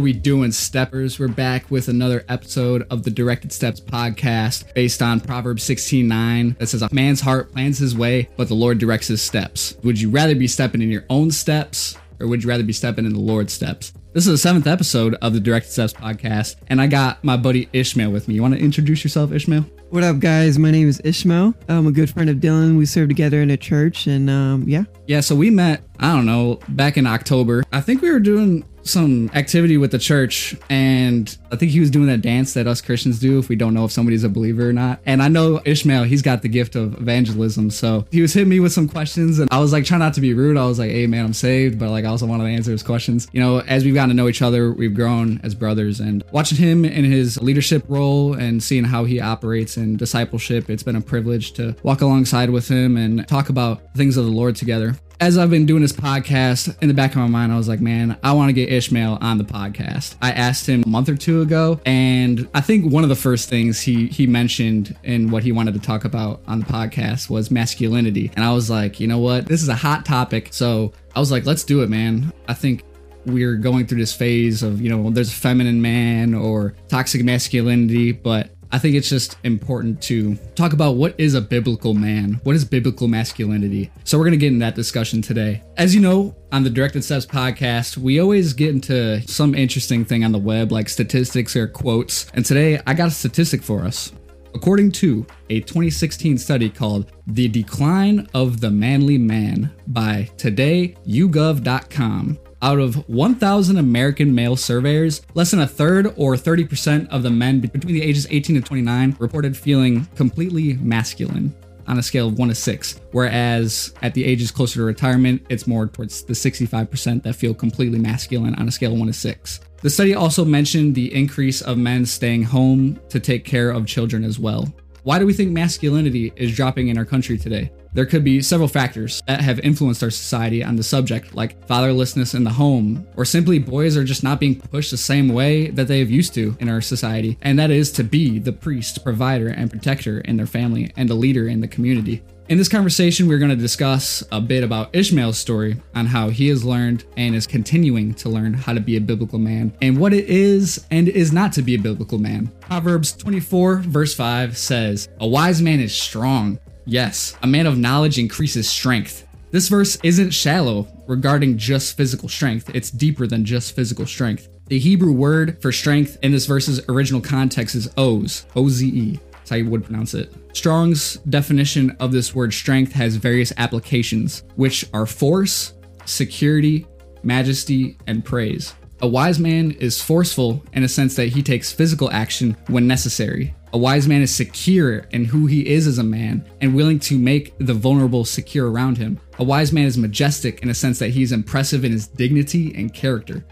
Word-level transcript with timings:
we 0.00 0.12
doing, 0.12 0.52
steppers? 0.52 1.18
We're 1.18 1.28
back 1.28 1.70
with 1.70 1.88
another 1.88 2.24
episode 2.28 2.86
of 2.90 3.02
the 3.02 3.10
Directed 3.10 3.52
Steps 3.52 3.80
podcast 3.80 4.72
based 4.74 5.02
on 5.02 5.20
Proverbs 5.20 5.62
16:9 5.62 6.56
that 6.58 6.68
says, 6.68 6.82
"A 6.82 6.88
man's 6.92 7.20
heart 7.20 7.52
plans 7.52 7.78
his 7.78 7.96
way, 7.96 8.28
but 8.36 8.48
the 8.48 8.54
Lord 8.54 8.78
directs 8.78 9.08
his 9.08 9.22
steps." 9.22 9.74
Would 9.82 10.00
you 10.00 10.10
rather 10.10 10.34
be 10.34 10.46
stepping 10.46 10.82
in 10.82 10.90
your 10.90 11.04
own 11.10 11.30
steps, 11.30 11.96
or 12.20 12.26
would 12.26 12.42
you 12.42 12.48
rather 12.48 12.62
be 12.62 12.72
stepping 12.72 13.06
in 13.06 13.12
the 13.12 13.20
Lord's 13.20 13.52
steps? 13.52 13.92
This 14.14 14.26
is 14.26 14.32
the 14.32 14.38
seventh 14.38 14.66
episode 14.66 15.14
of 15.22 15.32
the 15.32 15.40
Directed 15.40 15.70
Steps 15.70 15.92
podcast, 15.92 16.56
and 16.68 16.80
I 16.80 16.86
got 16.86 17.22
my 17.22 17.36
buddy 17.36 17.66
Ishmiel 17.72 18.10
with 18.10 18.26
me. 18.26 18.34
You 18.34 18.42
want 18.42 18.54
to 18.54 18.60
introduce 18.60 19.04
yourself, 19.04 19.30
Ishmiel? 19.30 19.64
What 19.90 20.04
up, 20.04 20.18
guys? 20.18 20.58
My 20.58 20.70
name 20.70 20.86
is 20.86 21.00
Ishmiel. 21.00 21.54
I'm 21.68 21.86
a 21.86 21.92
good 21.92 22.10
friend 22.10 22.28
of 22.28 22.36
Dylan. 22.36 22.76
We 22.76 22.84
serve 22.84 23.08
together 23.08 23.40
in 23.40 23.50
a 23.50 23.56
church, 23.56 24.06
and 24.06 24.28
um, 24.28 24.64
yeah. 24.66 24.84
Yeah, 25.06 25.20
so 25.20 25.34
we 25.34 25.50
met, 25.50 25.82
I 25.98 26.12
don't 26.12 26.26
know, 26.26 26.60
back 26.68 26.96
in 26.96 27.06
October. 27.06 27.64
I 27.72 27.80
think 27.80 28.02
we 28.02 28.10
were 28.10 28.20
doing 28.20 28.64
some 28.88 29.30
activity 29.34 29.76
with 29.76 29.90
the 29.90 29.98
church 29.98 30.56
and 30.70 31.36
I 31.52 31.56
think 31.56 31.72
he 31.72 31.80
was 31.80 31.90
doing 31.90 32.06
that 32.06 32.22
dance 32.22 32.54
that 32.54 32.66
us 32.66 32.80
Christians 32.80 33.18
do 33.18 33.38
if 33.38 33.48
we 33.48 33.56
don't 33.56 33.74
know 33.74 33.84
if 33.84 33.92
somebody's 33.92 34.24
a 34.24 34.28
believer 34.28 34.68
or 34.68 34.72
not. 34.72 35.00
And 35.04 35.22
I 35.22 35.28
know 35.28 35.58
Ishmiel, 35.58 36.06
he's 36.06 36.22
got 36.22 36.42
the 36.42 36.48
gift 36.48 36.74
of 36.74 36.94
evangelism. 36.94 37.70
So 37.70 38.06
he 38.10 38.22
was 38.22 38.32
hitting 38.32 38.48
me 38.48 38.60
with 38.60 38.72
some 38.72 38.88
questions 38.88 39.38
and 39.38 39.48
I 39.52 39.58
was 39.58 39.72
like 39.72 39.84
trying 39.84 40.00
not 40.00 40.14
to 40.14 40.20
be 40.20 40.32
rude. 40.34 40.56
I 40.56 40.64
was 40.64 40.78
like, 40.78 40.90
hey 40.90 41.06
man, 41.06 41.24
I'm 41.24 41.34
saved, 41.34 41.78
but 41.78 41.90
like 41.90 42.04
I 42.04 42.08
also 42.08 42.26
wanted 42.26 42.44
to 42.44 42.50
answer 42.50 42.70
his 42.70 42.82
questions. 42.82 43.28
You 43.32 43.40
know, 43.40 43.60
as 43.60 43.84
we've 43.84 43.94
gotten 43.94 44.10
to 44.10 44.14
know 44.14 44.28
each 44.28 44.42
other, 44.42 44.72
we've 44.72 44.94
grown 44.94 45.40
as 45.42 45.54
brothers 45.54 46.00
and 46.00 46.24
watching 46.32 46.58
him 46.58 46.84
in 46.84 47.04
his 47.04 47.40
leadership 47.42 47.84
role 47.88 48.34
and 48.34 48.62
seeing 48.62 48.84
how 48.84 49.04
he 49.04 49.20
operates 49.20 49.76
in 49.76 49.96
discipleship, 49.96 50.70
it's 50.70 50.82
been 50.82 50.96
a 50.96 51.00
privilege 51.00 51.52
to 51.52 51.76
walk 51.82 52.00
alongside 52.00 52.50
with 52.50 52.68
him 52.68 52.96
and 52.96 53.26
talk 53.28 53.50
about 53.50 53.94
things 53.94 54.16
of 54.16 54.24
the 54.24 54.30
Lord 54.30 54.56
together 54.56 54.96
as 55.20 55.36
I've 55.36 55.50
been 55.50 55.66
doing 55.66 55.82
this 55.82 55.92
podcast, 55.92 56.80
in 56.80 56.88
the 56.88 56.94
back 56.94 57.10
of 57.10 57.16
my 57.16 57.26
mind, 57.26 57.52
I 57.52 57.56
was 57.56 57.68
like, 57.68 57.80
man, 57.80 58.16
I 58.22 58.32
want 58.32 58.50
to 58.50 58.52
get 58.52 58.70
Ishmiel 58.70 59.20
on 59.20 59.38
the 59.38 59.44
podcast. 59.44 60.14
I 60.22 60.30
asked 60.30 60.66
him 60.66 60.84
a 60.84 60.88
month 60.88 61.08
or 61.08 61.16
two 61.16 61.42
ago, 61.42 61.80
and 61.84 62.48
I 62.54 62.60
think 62.60 62.92
one 62.92 63.02
of 63.02 63.08
the 63.08 63.16
first 63.16 63.48
things 63.48 63.80
he 63.80 64.06
he 64.08 64.26
mentioned 64.26 64.96
in 65.02 65.30
what 65.30 65.42
he 65.42 65.52
wanted 65.52 65.74
to 65.74 65.80
talk 65.80 66.04
about 66.04 66.40
on 66.46 66.60
the 66.60 66.66
podcast 66.66 67.28
was 67.28 67.50
masculinity. 67.50 68.30
And 68.36 68.44
I 68.44 68.52
was 68.52 68.70
like, 68.70 69.00
you 69.00 69.08
know 69.08 69.18
what? 69.18 69.46
This 69.46 69.62
is 69.62 69.68
a 69.68 69.74
hot 69.74 70.04
topic. 70.04 70.48
So 70.52 70.92
I 71.16 71.20
was 71.20 71.32
like, 71.32 71.46
let's 71.46 71.64
do 71.64 71.82
it, 71.82 71.88
man. 71.88 72.32
I 72.46 72.54
think 72.54 72.84
we're 73.26 73.56
going 73.56 73.86
through 73.86 73.98
this 73.98 74.14
phase 74.14 74.62
of, 74.62 74.80
you 74.80 74.88
know, 74.88 75.10
there's 75.10 75.30
a 75.30 75.34
feminine 75.36 75.82
man 75.82 76.32
or 76.34 76.74
toxic 76.88 77.24
masculinity, 77.24 78.12
but 78.12 78.50
I 78.70 78.78
think 78.78 78.96
it's 78.96 79.08
just 79.08 79.38
important 79.44 80.02
to 80.02 80.36
talk 80.54 80.74
about 80.74 80.96
what 80.96 81.18
is 81.18 81.34
a 81.34 81.40
biblical 81.40 81.94
man? 81.94 82.38
What 82.42 82.54
is 82.54 82.64
biblical 82.64 83.08
masculinity? 83.08 83.90
So 84.04 84.18
we're 84.18 84.24
going 84.24 84.32
to 84.32 84.38
get 84.38 84.52
in 84.52 84.58
that 84.58 84.74
discussion 84.74 85.22
today. 85.22 85.62
As 85.76 85.94
you 85.94 86.02
know, 86.02 86.36
on 86.52 86.64
the 86.64 86.70
Directed 86.70 87.02
Steps 87.02 87.24
podcast, 87.24 87.96
we 87.96 88.20
always 88.20 88.52
get 88.52 88.70
into 88.70 89.26
some 89.26 89.54
interesting 89.54 90.04
thing 90.04 90.22
on 90.24 90.32
the 90.32 90.38
web 90.38 90.70
like 90.70 90.90
statistics 90.90 91.56
or 91.56 91.66
quotes. 91.66 92.30
And 92.34 92.44
today 92.44 92.78
I 92.86 92.92
got 92.92 93.08
a 93.08 93.12
statistic 93.12 93.62
for 93.62 93.84
us. 93.84 94.12
According 94.54 94.92
to 94.92 95.26
a 95.50 95.60
2016 95.60 96.38
study 96.38 96.68
called 96.68 97.12
The 97.26 97.48
Decline 97.48 98.28
of 98.34 98.60
the 98.60 98.70
Manly 98.70 99.18
Man 99.18 99.72
by 99.86 100.30
todayyouGov.com, 100.36 102.38
out 102.62 102.78
of 102.78 103.08
1,000 103.08 103.76
American 103.76 104.34
male 104.34 104.56
surveyors, 104.56 105.22
less 105.34 105.50
than 105.50 105.60
a 105.60 105.66
third 105.66 106.06
or 106.16 106.34
30% 106.34 107.08
of 107.08 107.22
the 107.22 107.30
men 107.30 107.60
between 107.60 107.94
the 107.94 108.02
ages 108.02 108.26
18 108.30 108.56
and 108.56 108.66
29 108.66 109.16
reported 109.18 109.56
feeling 109.56 110.06
completely 110.16 110.74
masculine 110.74 111.54
on 111.86 111.98
a 111.98 112.02
scale 112.02 112.28
of 112.28 112.38
1 112.38 112.48
to 112.48 112.54
6, 112.54 113.00
whereas 113.12 113.94
at 114.02 114.14
the 114.14 114.24
ages 114.24 114.50
closer 114.50 114.80
to 114.80 114.84
retirement, 114.84 115.44
it's 115.48 115.66
more 115.66 115.86
towards 115.86 116.22
the 116.22 116.34
65% 116.34 117.22
that 117.22 117.34
feel 117.34 117.54
completely 117.54 117.98
masculine 117.98 118.54
on 118.56 118.68
a 118.68 118.70
scale 118.70 118.92
of 118.92 118.98
1 118.98 119.06
to 119.06 119.12
6. 119.12 119.60
The 119.80 119.90
study 119.90 120.14
also 120.14 120.44
mentioned 120.44 120.94
the 120.94 121.14
increase 121.14 121.62
of 121.62 121.78
men 121.78 122.04
staying 122.04 122.42
home 122.42 123.00
to 123.08 123.20
take 123.20 123.44
care 123.44 123.70
of 123.70 123.86
children 123.86 124.24
as 124.24 124.38
well. 124.38 124.72
Why 125.04 125.18
do 125.18 125.24
we 125.24 125.32
think 125.32 125.52
masculinity 125.52 126.32
is 126.36 126.54
dropping 126.54 126.88
in 126.88 126.98
our 126.98 127.04
country 127.04 127.38
today? 127.38 127.70
There 127.98 128.06
could 128.06 128.22
be 128.22 128.42
several 128.42 128.68
factors 128.68 129.24
that 129.26 129.40
have 129.40 129.58
influenced 129.58 130.04
our 130.04 130.10
society 130.12 130.62
on 130.62 130.76
the 130.76 130.84
subject, 130.84 131.34
like 131.34 131.66
fatherlessness 131.66 132.32
in 132.32 132.44
the 132.44 132.50
home, 132.50 133.04
or 133.16 133.24
simply 133.24 133.58
boys 133.58 133.96
are 133.96 134.04
just 134.04 134.22
not 134.22 134.38
being 134.38 134.60
pushed 134.60 134.92
the 134.92 134.96
same 134.96 135.30
way 135.30 135.70
that 135.70 135.88
they 135.88 135.98
have 135.98 136.08
used 136.08 136.32
to 136.34 136.56
in 136.60 136.68
our 136.68 136.80
society, 136.80 137.36
and 137.42 137.58
that 137.58 137.72
is 137.72 137.90
to 137.90 138.04
be 138.04 138.38
the 138.38 138.52
priest, 138.52 139.02
provider, 139.02 139.48
and 139.48 139.68
protector 139.68 140.20
in 140.20 140.36
their 140.36 140.46
family 140.46 140.92
and 140.96 141.10
a 141.10 141.14
leader 141.14 141.48
in 141.48 141.60
the 141.60 141.66
community. 141.66 142.22
In 142.48 142.56
this 142.56 142.68
conversation, 142.68 143.26
we're 143.26 143.38
going 143.38 143.50
to 143.50 143.56
discuss 143.56 144.22
a 144.30 144.40
bit 144.40 144.62
about 144.62 144.94
Ishmiel's 144.94 145.36
story 145.36 145.82
on 145.94 146.06
how 146.06 146.30
he 146.30 146.46
has 146.48 146.64
learned 146.64 147.04
and 147.16 147.34
is 147.34 147.48
continuing 147.48 148.14
to 148.14 148.28
learn 148.28 148.54
how 148.54 148.74
to 148.74 148.80
be 148.80 148.96
a 148.96 149.00
biblical 149.00 149.40
man 149.40 149.76
and 149.82 149.98
what 149.98 150.14
it 150.14 150.26
is 150.26 150.86
and 150.92 151.08
is 151.08 151.32
not 151.32 151.52
to 151.54 151.62
be 151.62 151.74
a 151.74 151.78
biblical 151.78 152.18
man. 152.18 152.46
Proverbs 152.60 153.12
24, 153.12 153.78
verse 153.80 154.14
5 154.14 154.56
says, 154.56 155.08
A 155.20 155.26
wise 155.26 155.60
man 155.60 155.80
is 155.80 155.92
strong. 155.92 156.60
Yes, 156.90 157.36
a 157.42 157.46
man 157.46 157.66
of 157.66 157.76
knowledge 157.76 158.18
increases 158.18 158.66
strength. 158.66 159.28
This 159.50 159.68
verse 159.68 159.98
isn't 160.02 160.30
shallow 160.30 160.88
regarding 161.06 161.58
just 161.58 161.98
physical 161.98 162.30
strength, 162.30 162.70
it's 162.74 162.90
deeper 162.90 163.26
than 163.26 163.44
just 163.44 163.76
physical 163.76 164.06
strength. 164.06 164.48
The 164.68 164.78
Hebrew 164.78 165.12
word 165.12 165.60
for 165.60 165.70
strength 165.70 166.16
in 166.22 166.32
this 166.32 166.46
verse's 166.46 166.80
original 166.88 167.20
context 167.20 167.74
is 167.74 167.90
oz, 167.98 168.46
O 168.56 168.70
Z 168.70 168.88
E. 168.88 169.20
That's 169.32 169.50
how 169.50 169.56
you 169.56 169.68
would 169.68 169.84
pronounce 169.84 170.14
it. 170.14 170.32
Strong's 170.54 171.16
definition 171.28 171.94
of 172.00 172.10
this 172.10 172.34
word 172.34 172.54
strength 172.54 172.92
has 172.92 173.16
various 173.16 173.52
applications, 173.58 174.44
which 174.56 174.86
are 174.94 175.04
force, 175.04 175.74
security, 176.06 176.86
majesty, 177.22 177.98
and 178.06 178.24
praise. 178.24 178.72
A 179.02 179.06
wise 179.06 179.38
man 179.38 179.72
is 179.72 180.02
forceful 180.02 180.64
in 180.72 180.84
a 180.84 180.88
sense 180.88 181.16
that 181.16 181.28
he 181.28 181.42
takes 181.42 181.70
physical 181.70 182.10
action 182.10 182.56
when 182.68 182.86
necessary. 182.86 183.54
A 183.72 183.78
wise 183.78 184.08
man 184.08 184.22
is 184.22 184.34
secure 184.34 185.00
in 185.10 185.26
who 185.26 185.44
he 185.44 185.68
is 185.68 185.86
as 185.86 185.98
a 185.98 186.02
man 186.02 186.48
and 186.62 186.74
willing 186.74 186.98
to 187.00 187.18
make 187.18 187.52
the 187.58 187.74
vulnerable 187.74 188.24
secure 188.24 188.70
around 188.70 188.96
him. 188.96 189.20
A 189.38 189.44
wise 189.44 189.72
man 189.72 189.84
is 189.84 189.98
majestic 189.98 190.62
in 190.62 190.70
a 190.70 190.74
sense 190.74 190.98
that 191.00 191.10
he 191.10 191.22
is 191.22 191.32
impressive 191.32 191.84
in 191.84 191.92
his 191.92 192.06
dignity 192.06 192.74
and 192.74 192.94
character. 192.94 193.44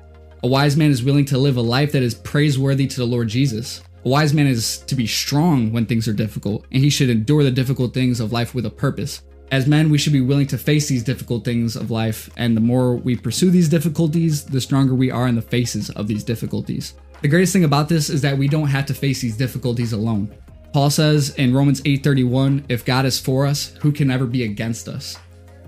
A 0.42 0.48
wise 0.48 0.74
man 0.74 0.90
is 0.90 1.02
willing 1.02 1.26
to 1.26 1.38
live 1.38 1.58
a 1.58 1.62
life 1.62 1.92
that 1.92 2.02
is 2.02 2.14
praiseworthy 2.14 2.86
to 2.86 2.96
the 2.96 3.06
Lord 3.06 3.28
Jesus. 3.28 3.82
A 4.06 4.08
wise 4.08 4.32
man 4.32 4.46
is 4.46 4.78
to 4.86 4.94
be 4.94 5.06
strong 5.06 5.70
when 5.70 5.84
things 5.84 6.08
are 6.08 6.14
difficult, 6.14 6.64
and 6.72 6.82
he 6.82 6.90
should 6.90 7.10
endure 7.10 7.42
the 7.42 7.50
difficult 7.50 7.92
things 7.92 8.18
of 8.18 8.32
life 8.32 8.54
with 8.54 8.64
a 8.64 8.70
purpose. 8.70 9.22
As 9.52 9.66
men, 9.66 9.90
we 9.90 9.98
should 9.98 10.12
be 10.12 10.20
willing 10.20 10.46
to 10.48 10.58
face 10.58 10.88
these 10.88 11.04
difficult 11.04 11.44
things 11.44 11.76
of 11.76 11.90
life, 11.90 12.30
and 12.36 12.56
the 12.56 12.60
more 12.60 12.96
we 12.96 13.16
pursue 13.16 13.50
these 13.50 13.68
difficulties, 13.68 14.44
the 14.44 14.60
stronger 14.60 14.94
we 14.94 15.10
are 15.10 15.28
in 15.28 15.36
the 15.36 15.42
faces 15.42 15.90
of 15.90 16.08
these 16.08 16.24
difficulties. 16.24 16.94
The 17.22 17.28
greatest 17.28 17.52
thing 17.52 17.64
about 17.64 17.88
this 17.88 18.10
is 18.10 18.20
that 18.22 18.36
we 18.36 18.46
don't 18.46 18.68
have 18.68 18.86
to 18.86 18.94
face 18.94 19.22
these 19.22 19.36
difficulties 19.36 19.92
alone. 19.92 20.30
Paul 20.72 20.90
says 20.90 21.30
in 21.36 21.54
Romans 21.54 21.80
8:31, 21.82 22.64
if 22.68 22.84
God 22.84 23.06
is 23.06 23.18
for 23.18 23.46
us, 23.46 23.74
who 23.80 23.90
can 23.90 24.10
ever 24.10 24.26
be 24.26 24.44
against 24.44 24.86
us? 24.86 25.16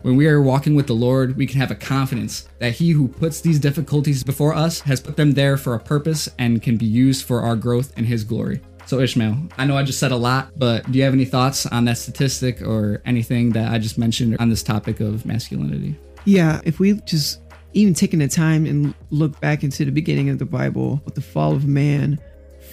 When 0.03 0.17
we 0.17 0.27
are 0.27 0.43
walking 0.43 0.75
with 0.75 0.87
the 0.87 0.95
Lord, 0.95 1.37
we 1.37 1.47
can 1.47 1.59
have 1.61 1.71
a 1.71 1.75
confidence 1.75 2.49
that 2.59 2.75
He 2.75 2.91
who 2.91 3.09
puts 3.09 3.41
these 3.41 3.59
difficulties 3.59 4.23
before 4.23 4.55
us 4.55 4.81
has 4.81 5.01
put 5.01 5.17
them 5.17 5.33
there 5.33 5.57
for 5.57 5.75
a 5.75 5.81
purpose 5.81 6.29
and 6.39 6.63
can 6.63 6.77
be 6.77 6.87
used 6.87 7.25
for 7.25 7.41
our 7.41 7.57
growth 7.57 7.93
and 7.97 8.07
His 8.07 8.25
glory. 8.25 8.61
So, 8.85 8.99
Ishmiel, 8.99 9.51
I 9.59 9.67
know 9.67 9.77
I 9.77 9.83
just 9.83 9.99
said 9.99 10.13
a 10.13 10.17
lot, 10.17 10.51
but 10.57 10.91
do 10.91 10.99
you 10.99 11.05
have 11.05 11.15
any 11.15 11.25
thoughts 11.25 11.67
on 11.67 11.85
that 11.87 11.99
statistic 11.99 12.63
or 12.63 13.03
anything 13.05 13.51
that 13.51 13.73
I 13.73 13.79
just 13.79 13.99
mentioned 13.99 14.37
on 14.39 14.51
this 14.51 14.63
topic 14.63 15.01
of 15.01 15.27
masculinity? 15.27 15.97
Yeah, 16.25 16.61
if 16.65 16.79
we 16.79 16.95
just 17.07 17.41
even 17.73 17.95
taking 17.95 18.19
the 18.19 18.29
time 18.29 18.67
and 18.67 18.95
look 19.11 19.39
back 19.41 19.63
into 19.63 19.85
the 19.85 19.93
beginning 19.93 20.29
of 20.31 20.39
the 20.39 20.45
Bible 20.45 21.01
with 21.05 21.15
the 21.15 21.21
fall 21.21 21.53
of 21.53 21.67
man, 21.67 22.19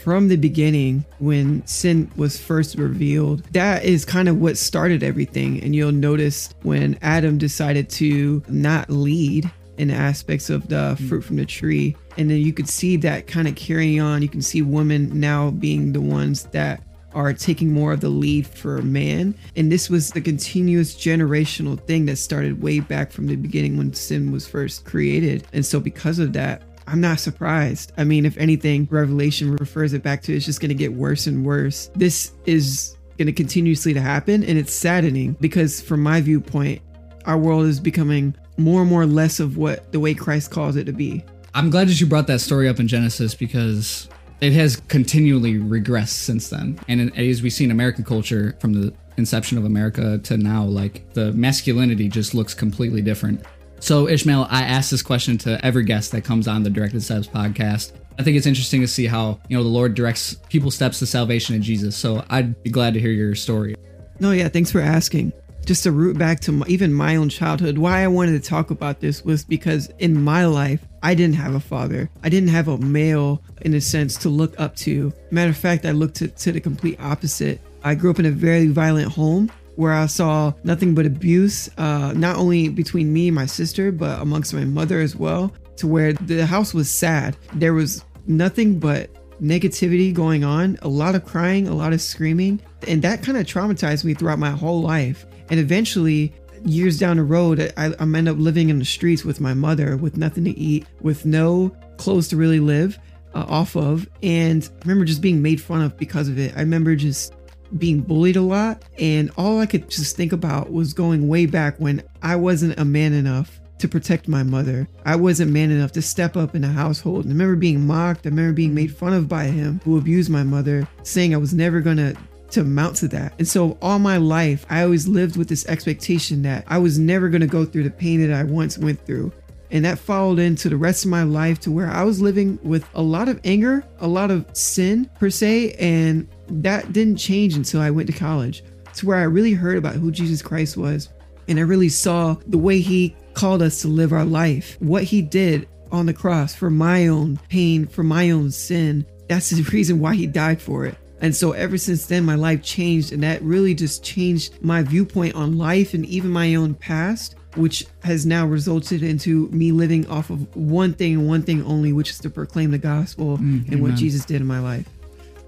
from 0.03 0.27
the 0.27 0.35
beginning 0.35 1.03
when 1.19 1.65
sin 1.65 2.11
was 2.15 2.39
first 2.39 2.75
revealed 2.75 3.43
that 3.53 3.83
is 3.83 4.05
kind 4.05 4.29
of 4.29 4.37
what 4.37 4.57
started 4.57 5.01
everything. 5.01 5.61
And 5.63 5.75
you'll 5.75 5.91
notice 5.91 6.53
when 6.61 6.97
adam 7.01 7.37
decided 7.37 7.89
to 7.91 8.43
not 8.47 8.89
lead 8.89 9.49
in 9.77 9.89
aspects 9.89 10.49
of 10.49 10.67
the 10.67 10.95
fruit 11.07 11.23
from 11.23 11.37
the 11.37 11.45
tree. 11.45 11.95
And 12.17 12.29
then 12.29 12.37
you 12.37 12.53
could 12.53 12.69
see 12.69 12.97
that 12.97 13.27
kind 13.27 13.47
of 13.47 13.55
carrying 13.55 13.99
on. 13.99 14.21
You 14.21 14.29
can 14.29 14.41
see 14.41 14.61
women 14.61 15.19
now 15.19 15.51
being 15.51 15.91
the 15.91 16.01
ones 16.01 16.43
that 16.45 16.81
are 17.15 17.33
taking 17.33 17.73
more 17.73 17.93
of 17.93 18.01
the 18.01 18.09
lead 18.09 18.45
for 18.45 18.81
man. 18.81 19.35
And 19.55 19.71
this 19.71 19.89
was 19.89 20.11
the 20.11 20.21
continuous 20.21 20.93
generational 20.93 21.79
thing 21.79 22.05
that 22.05 22.17
started 22.17 22.61
way 22.61 22.81
back 22.81 23.11
from 23.11 23.27
the 23.27 23.37
beginning 23.37 23.77
when 23.77 23.93
sin 23.93 24.31
was 24.31 24.45
first 24.45 24.85
created. 24.85 25.47
And 25.53 25.65
so, 25.65 25.79
because 25.79 26.19
of 26.19 26.33
that, 26.33 26.61
I'm 26.87 27.01
not 27.01 27.19
surprised. 27.19 27.93
I 27.97 28.03
mean, 28.03 28.25
if 28.25 28.37
anything, 28.37 28.87
Revelation 28.91 29.55
refers 29.55 29.93
it 29.93 30.03
back 30.03 30.21
to 30.23 30.35
it's 30.35 30.45
just 30.45 30.59
going 30.59 30.69
to 30.69 30.75
get 30.75 30.93
worse 30.93 31.25
and 31.25 31.43
worse. 31.43 31.89
This 31.95 32.33
is 32.45 32.95
going 33.17 33.27
to 33.27 33.33
continuously 33.33 33.93
to 33.93 34.01
happen 34.01 34.43
and 34.43 34.57
it's 34.57 34.73
saddening 34.73 35.33
because 35.39 35.81
from 35.81 36.03
my 36.03 36.21
viewpoint, 36.21 36.81
our 37.25 37.37
world 37.37 37.65
is 37.65 37.79
becoming 37.79 38.35
more 38.57 38.81
and 38.81 38.89
more 38.89 39.05
less 39.05 39.39
of 39.39 39.57
what 39.57 39.91
the 39.91 39.99
way 39.99 40.13
Christ 40.13 40.51
calls 40.51 40.75
it 40.75 40.83
to 40.85 40.93
be. 40.93 41.23
I'm 41.53 41.69
glad 41.69 41.87
that 41.87 41.99
you 41.99 42.05
brought 42.05 42.27
that 42.27 42.41
story 42.41 42.67
up 42.67 42.79
in 42.79 42.87
Genesis 42.87 43.33
because 43.33 44.09
it 44.41 44.53
has 44.53 44.75
continually 44.75 45.55
regressed 45.55 46.09
since 46.09 46.49
then. 46.49 46.79
And 46.87 47.17
as 47.17 47.41
we 47.41 47.49
see 47.49 47.63
in 47.63 47.71
American 47.71 48.03
culture 48.03 48.55
from 48.59 48.73
the 48.73 48.93
inception 49.17 49.57
of 49.57 49.65
America 49.65 50.17
to 50.19 50.37
now, 50.37 50.63
like 50.63 51.11
the 51.13 51.31
masculinity 51.33 52.09
just 52.09 52.33
looks 52.35 52.53
completely 52.53 53.01
different. 53.01 53.43
So, 53.79 54.07
Ishmiel, 54.07 54.47
I 54.49 54.63
ask 54.63 54.89
this 54.89 55.01
question 55.01 55.37
to 55.39 55.63
every 55.63 55.83
guest 55.83 56.11
that 56.11 56.23
comes 56.23 56.47
on 56.47 56.63
the 56.63 56.69
Directed 56.69 57.03
Steps 57.03 57.27
podcast. 57.27 57.93
I 58.17 58.23
think 58.23 58.37
it's 58.37 58.47
interesting 58.47 58.81
to 58.81 58.87
see 58.87 59.05
how, 59.05 59.39
you 59.49 59.57
know, 59.57 59.63
the 59.63 59.69
Lord 59.69 59.93
directs 59.93 60.35
people's 60.49 60.75
steps 60.75 60.99
to 60.99 61.05
salvation 61.05 61.55
in 61.55 61.61
Jesus. 61.61 61.95
So, 61.95 62.23
I'd 62.29 62.61
be 62.63 62.69
glad 62.69 62.93
to 62.93 62.99
hear 62.99 63.11
your 63.11 63.35
story. 63.35 63.75
No, 64.19 64.31
yeah, 64.31 64.47
thanks 64.47 64.71
for 64.71 64.79
asking. 64.79 65.33
Just 65.65 65.81
to 65.83 65.91
root 65.91 66.15
back 66.15 66.39
to 66.41 66.51
my, 66.51 66.65
even 66.67 66.93
my 66.93 67.15
own 67.15 67.27
childhood, 67.27 67.79
why 67.79 68.03
I 68.03 68.07
wanted 68.07 68.41
to 68.41 68.49
talk 68.49 68.69
about 68.69 68.99
this 68.99 69.25
was 69.25 69.43
because 69.43 69.89
in 69.97 70.21
my 70.21 70.45
life, 70.45 70.85
I 71.01 71.15
didn't 71.15 71.35
have 71.37 71.55
a 71.55 71.59
father. 71.59 72.07
I 72.21 72.29
didn't 72.29 72.49
have 72.49 72.67
a 72.67 72.77
male, 72.77 73.41
in 73.61 73.73
a 73.73 73.81
sense, 73.81 74.15
to 74.19 74.29
look 74.29 74.53
up 74.59 74.75
to. 74.77 75.11
Matter 75.31 75.49
of 75.49 75.57
fact, 75.57 75.85
I 75.85 75.91
looked 75.91 76.17
to, 76.17 76.27
to 76.27 76.51
the 76.51 76.61
complete 76.61 76.99
opposite. 76.99 77.59
I 77.83 77.95
grew 77.95 78.11
up 78.11 78.19
in 78.19 78.27
a 78.27 78.31
very 78.31 78.67
violent 78.67 79.11
home 79.11 79.51
where 79.75 79.91
I 79.91 80.05
saw 80.05 80.53
nothing 80.63 80.93
but 80.93 81.07
abuse, 81.07 81.67
uh, 81.79 82.13
not 82.15 82.37
only 82.37 82.69
between 82.69 83.11
me 83.11 83.29
and 83.29 83.35
my 83.35 83.47
sister, 83.47 83.91
but 83.91 84.21
amongst 84.21 84.53
my 84.53 84.65
mother 84.65 85.01
as 85.01 85.15
well, 85.15 85.51
to 85.77 85.87
where 85.87 86.13
the 86.13 86.45
house 86.45 86.75
was 86.75 86.91
sad. 86.91 87.37
There 87.55 87.73
was 87.73 88.05
nothing 88.27 88.77
but 88.79 89.09
negativity 89.41 90.13
going 90.13 90.43
on, 90.43 90.77
a 90.83 90.87
lot 90.87 91.15
of 91.15 91.25
crying, 91.25 91.67
a 91.67 91.73
lot 91.73 91.91
of 91.91 92.01
screaming, 92.01 92.61
and 92.87 93.01
that 93.01 93.23
kind 93.23 93.37
of 93.37 93.45
traumatized 93.45 94.05
me 94.05 94.13
throughout 94.13 94.39
my 94.39 94.51
whole 94.51 94.81
life. 94.81 95.25
And 95.49 95.59
eventually, 95.59 96.33
years 96.63 96.97
down 96.97 97.17
the 97.17 97.23
road, 97.23 97.73
I, 97.77 97.93
I'm 97.99 98.15
end 98.15 98.27
up 98.27 98.37
living 98.37 98.69
in 98.69 98.79
the 98.79 98.85
streets 98.85 99.23
with 99.23 99.39
my 99.39 99.53
mother, 99.53 99.97
with 99.97 100.17
nothing 100.17 100.43
to 100.45 100.57
eat, 100.57 100.85
with 101.01 101.25
no 101.25 101.75
clothes 101.97 102.27
to 102.29 102.37
really 102.37 102.59
live 102.59 102.97
uh, 103.33 103.45
off 103.47 103.75
of, 103.75 104.07
and 104.23 104.67
I 104.73 104.79
remember 104.85 105.05
just 105.05 105.21
being 105.21 105.41
made 105.41 105.61
fun 105.61 105.81
of 105.81 105.97
because 105.97 106.29
of 106.29 106.39
it. 106.39 106.55
I 106.55 106.61
remember 106.61 106.95
just 106.95 107.33
being 107.77 107.99
bullied 107.99 108.37
a 108.37 108.41
lot, 108.41 108.83
and 108.97 109.29
all 109.37 109.59
I 109.59 109.65
could 109.65 109.89
just 109.89 110.15
think 110.15 110.31
about 110.31 110.71
was 110.71 110.93
going 110.93 111.27
way 111.27 111.45
back 111.45 111.77
when 111.77 112.01
I 112.21 112.37
wasn't 112.37 112.79
a 112.79 112.85
man 112.85 113.13
enough 113.13 113.59
to 113.79 113.89
protect 113.89 114.29
my 114.29 114.41
mother. 114.41 114.87
I 115.05 115.17
wasn't 115.17 115.51
man 115.51 115.69
enough 115.69 115.91
to 115.93 116.01
step 116.01 116.37
up 116.37 116.55
in 116.55 116.61
the 116.61 116.69
household. 116.69 117.25
And 117.25 117.33
I 117.33 117.35
remember 117.35 117.57
being 117.57 117.85
mocked. 117.85 118.25
I 118.25 118.29
remember 118.29 118.53
being 118.53 118.73
made 118.73 118.95
fun 118.95 119.11
of 119.11 119.27
by 119.27 119.45
him 119.45 119.81
who 119.83 119.97
abused 119.97 120.29
my 120.29 120.43
mother, 120.43 120.87
saying 121.03 121.33
I 121.33 121.37
was 121.37 121.53
never 121.53 121.81
gonna 121.81 122.13
to 122.13 122.19
amount 122.61 122.97
to 122.97 123.07
that. 123.09 123.33
And 123.37 123.47
so 123.47 123.77
all 123.81 123.99
my 123.99 124.17
life, 124.17 124.65
I 124.69 124.83
always 124.83 125.07
lived 125.07 125.37
with 125.37 125.47
this 125.47 125.65
expectation 125.67 126.41
that 126.43 126.65
I 126.67 126.77
was 126.77 126.99
never 126.99 127.29
gonna 127.29 127.47
go 127.47 127.65
through 127.65 127.83
the 127.83 127.89
pain 127.89 128.21
that 128.21 128.33
I 128.35 128.43
once 128.43 128.77
went 128.77 129.05
through. 129.05 129.31
And 129.71 129.83
that 129.83 129.99
followed 129.99 130.39
into 130.39 130.69
the 130.69 130.77
rest 130.77 131.05
of 131.05 131.11
my 131.11 131.23
life 131.23 131.59
to 131.61 131.71
where 131.71 131.89
I 131.89 132.03
was 132.03 132.21
living 132.21 132.59
with 132.63 132.87
a 132.93 133.01
lot 133.01 133.27
of 133.27 133.39
anger, 133.43 133.83
a 133.99 134.07
lot 134.07 134.31
of 134.31 134.45
sin 134.53 135.09
per 135.19 135.29
se, 135.29 135.73
and 135.73 136.27
that 136.47 136.93
didn't 136.93 137.17
change 137.17 137.55
until 137.55 137.81
I 137.81 137.89
went 137.89 138.07
to 138.07 138.13
college. 138.13 138.63
To 138.95 139.05
where 139.07 139.17
I 139.17 139.23
really 139.23 139.53
heard 139.53 139.77
about 139.77 139.95
who 139.95 140.11
Jesus 140.11 140.41
Christ 140.41 140.77
was. 140.77 141.09
And 141.47 141.59
I 141.59 141.63
really 141.63 141.89
saw 141.89 142.37
the 142.47 142.57
way 142.57 142.79
he 142.79 143.15
called 143.33 143.61
us 143.61 143.81
to 143.81 143.87
live 143.87 144.13
our 144.13 144.23
life. 144.23 144.77
What 144.79 145.03
he 145.03 145.21
did 145.21 145.67
on 145.91 146.05
the 146.05 146.13
cross 146.13 146.55
for 146.55 146.69
my 146.69 147.07
own 147.07 147.37
pain, 147.49 147.87
for 147.87 148.03
my 148.03 148.31
own 148.31 148.51
sin. 148.51 149.05
That's 149.27 149.49
the 149.49 149.63
reason 149.71 149.99
why 149.99 150.15
he 150.15 150.27
died 150.27 150.61
for 150.61 150.85
it. 150.85 150.97
And 151.21 151.35
so 151.35 151.53
ever 151.53 151.77
since 151.77 152.05
then, 152.05 152.25
my 152.25 152.35
life 152.35 152.61
changed, 152.61 153.11
and 153.13 153.23
that 153.23 153.41
really 153.41 153.73
just 153.73 154.03
changed 154.03 154.61
my 154.61 154.83
viewpoint 154.83 155.35
on 155.35 155.57
life 155.57 155.93
and 155.93 156.05
even 156.05 156.29
my 156.29 156.55
own 156.55 156.73
past, 156.75 157.35
which 157.55 157.85
has 158.03 158.25
now 158.25 158.45
resulted 158.45 159.01
into 159.01 159.47
me 159.49 159.71
living 159.71 160.05
off 160.07 160.29
of 160.29 160.53
one 160.55 160.93
thing 160.93 161.13
and 161.13 161.27
one 161.27 161.41
thing 161.41 161.63
only, 161.63 161.93
which 161.93 162.09
is 162.09 162.19
to 162.19 162.29
proclaim 162.29 162.71
the 162.71 162.77
gospel 162.77 163.37
Mm, 163.37 163.71
and 163.71 163.81
what. 163.81 163.95
Jesus 163.95 164.25
did 164.25 164.41
in 164.41 164.47
my 164.47 164.59
life. 164.59 164.87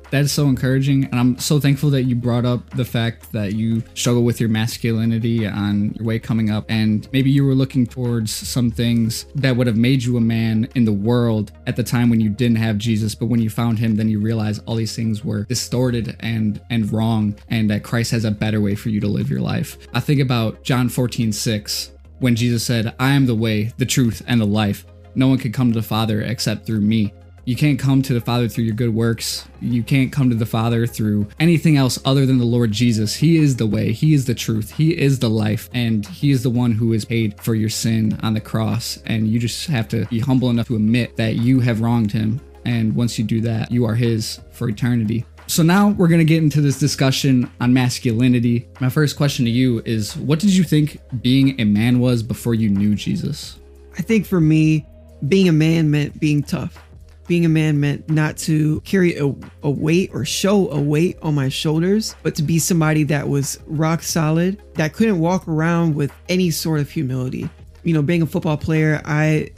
That 0.09 0.21
is 0.21 0.31
so 0.31 0.47
encouraging. 0.47 1.05
And 1.05 1.19
I'm 1.19 1.37
so 1.37 1.59
thankful 1.59 1.89
that 1.91 2.03
you 2.03 2.15
brought 2.15 2.45
up 2.45 2.69
the 2.71 2.85
fact 2.85 3.31
that 3.33 3.53
you 3.53 3.83
struggle 3.93 4.23
with 4.23 4.39
your 4.39 4.49
masculinity 4.49 5.45
on 5.45 5.93
your 5.95 6.05
way 6.05 6.19
coming 6.19 6.49
up. 6.49 6.65
And 6.69 7.07
maybe 7.11 7.29
you 7.29 7.45
were 7.45 7.55
looking 7.55 7.85
towards 7.85 8.31
some 8.31 8.71
things 8.71 9.25
that 9.35 9.55
would 9.55 9.67
have 9.67 9.77
made 9.77 10.03
you 10.03 10.15
a 10.17 10.21
man 10.21 10.69
in 10.75 10.85
the 10.85 10.93
world 10.93 11.51
at 11.65 11.75
the 11.75 11.83
time 11.83 12.09
when 12.09 12.21
you 12.21 12.29
didn't 12.29 12.57
have 12.57 12.77
Jesus. 12.77 13.15
But 13.15 13.25
when 13.25 13.41
you 13.41 13.49
found 13.49 13.79
him, 13.79 13.95
then 13.95 14.07
you 14.07 14.19
realize 14.19 14.59
all 14.59 14.75
these 14.75 14.95
things 14.95 15.25
were 15.25 15.43
distorted 15.43 16.15
and, 16.21 16.61
and 16.69 16.91
wrong, 16.91 17.35
and 17.49 17.69
that 17.69 17.83
Christ 17.83 18.11
has 18.11 18.23
a 18.23 18.31
better 18.31 18.61
way 18.61 18.75
for 18.75 18.89
you 18.89 19.01
to 19.01 19.07
live 19.07 19.29
your 19.29 19.41
life. 19.41 19.77
I 19.93 19.99
think 19.99 20.21
about 20.21 20.63
John 20.63 20.87
14, 20.89 21.33
6, 21.33 21.91
when 22.19 22.35
Jesus 22.35 22.63
said, 22.63 22.95
I 22.99 23.11
am 23.11 23.25
the 23.25 23.35
way, 23.35 23.73
the 23.77 23.85
truth, 23.85 24.21
and 24.27 24.39
the 24.39 24.45
life. 24.45 24.85
No 25.15 25.27
one 25.27 25.37
can 25.37 25.51
come 25.51 25.71
to 25.71 25.79
the 25.79 25.85
Father 25.85 26.21
except 26.21 26.65
through 26.65 26.81
me. 26.81 27.13
You 27.47 27.55
can't 27.55 27.79
come 27.79 28.01
to 28.01 28.13
the 28.13 28.19
Father 28.19 28.49
through 28.49 28.65
your 28.65 28.75
good 28.75 28.93
works. 28.93 29.47
You 29.61 29.81
can't 29.81 30.11
come 30.11 30.29
to 30.29 30.35
the 30.35 30.45
Father 30.45 30.85
through 30.85 31.29
anything 31.39 31.77
else 31.77 31.97
other 32.03 32.25
than 32.25 32.39
the 32.39 32.43
Lord 32.43 32.73
Jesus. 32.73 33.15
He 33.15 33.37
is 33.37 33.55
the 33.55 33.65
way, 33.65 33.93
He 33.93 34.13
is 34.13 34.25
the 34.25 34.35
truth, 34.35 34.71
He 34.71 34.97
is 34.97 35.19
the 35.19 35.29
life, 35.29 35.69
and 35.73 36.05
He 36.05 36.31
is 36.31 36.43
the 36.43 36.49
one 36.49 36.73
who 36.73 36.91
is 36.91 37.05
paid 37.05 37.39
for 37.39 37.55
your 37.55 37.69
sin 37.69 38.19
on 38.21 38.33
the 38.33 38.41
cross. 38.41 39.01
And 39.05 39.29
you 39.29 39.39
just 39.39 39.65
have 39.67 39.87
to 39.87 40.05
be 40.07 40.19
humble 40.19 40.49
enough 40.49 40.67
to 40.67 40.75
admit 40.75 41.15
that 41.15 41.37
you 41.37 41.61
have 41.61 41.79
wronged 41.79 42.11
Him. 42.11 42.41
And 42.65 42.93
once 42.93 43.17
you 43.17 43.23
do 43.23 43.39
that, 43.39 43.71
you 43.71 43.85
are 43.85 43.95
His 43.95 44.41
for 44.51 44.67
eternity. 44.67 45.25
So 45.47 45.63
now 45.63 45.91
we're 45.91 46.09
going 46.09 46.19
to 46.19 46.25
get 46.25 46.43
into 46.43 46.59
this 46.59 46.77
discussion 46.77 47.49
on 47.61 47.73
masculinity. 47.73 48.67
My 48.81 48.89
first 48.89 49.15
question 49.15 49.45
to 49.45 49.51
you 49.51 49.81
is 49.85 50.17
what 50.17 50.39
did 50.39 50.49
you 50.49 50.65
think 50.65 50.99
being 51.21 51.61
a 51.61 51.63
man 51.63 51.99
was 51.99 52.23
before 52.23 52.55
you 52.55 52.67
knew 52.67 52.93
Jesus? 52.93 53.57
I 53.97 54.01
think 54.01 54.25
for 54.25 54.41
me, 54.41 54.85
being 55.29 55.47
a 55.47 55.53
man 55.53 55.89
meant 55.89 56.19
being 56.19 56.43
tough. 56.43 56.83
Being 57.27 57.45
a 57.45 57.49
man 57.49 57.79
meant 57.79 58.09
not 58.09 58.37
to 58.37 58.79
carry 58.81 59.17
a, 59.17 59.25
a 59.61 59.69
weight 59.69 60.11
or 60.13 60.23
show 60.23 60.69
a 60.71 60.79
weight 60.79 61.17
on 61.21 61.35
my 61.35 61.49
shoulders, 61.49 62.15
but 62.23 62.35
to 62.35 62.43
be 62.43 62.57
somebody 62.57 63.03
that 63.03 63.27
was 63.27 63.59
rock 63.67 64.01
solid, 64.01 64.61
that 64.75 64.93
couldn't 64.93 65.19
walk 65.19 65.47
around 65.47 65.95
with 65.95 66.11
any 66.29 66.51
sort 66.51 66.79
of 66.79 66.89
humility. 66.89 67.49
You 67.83 67.93
know, 67.93 68.01
being 68.01 68.21
a 68.21 68.25
football 68.25 68.57
player, 68.57 69.01
I 69.03 69.49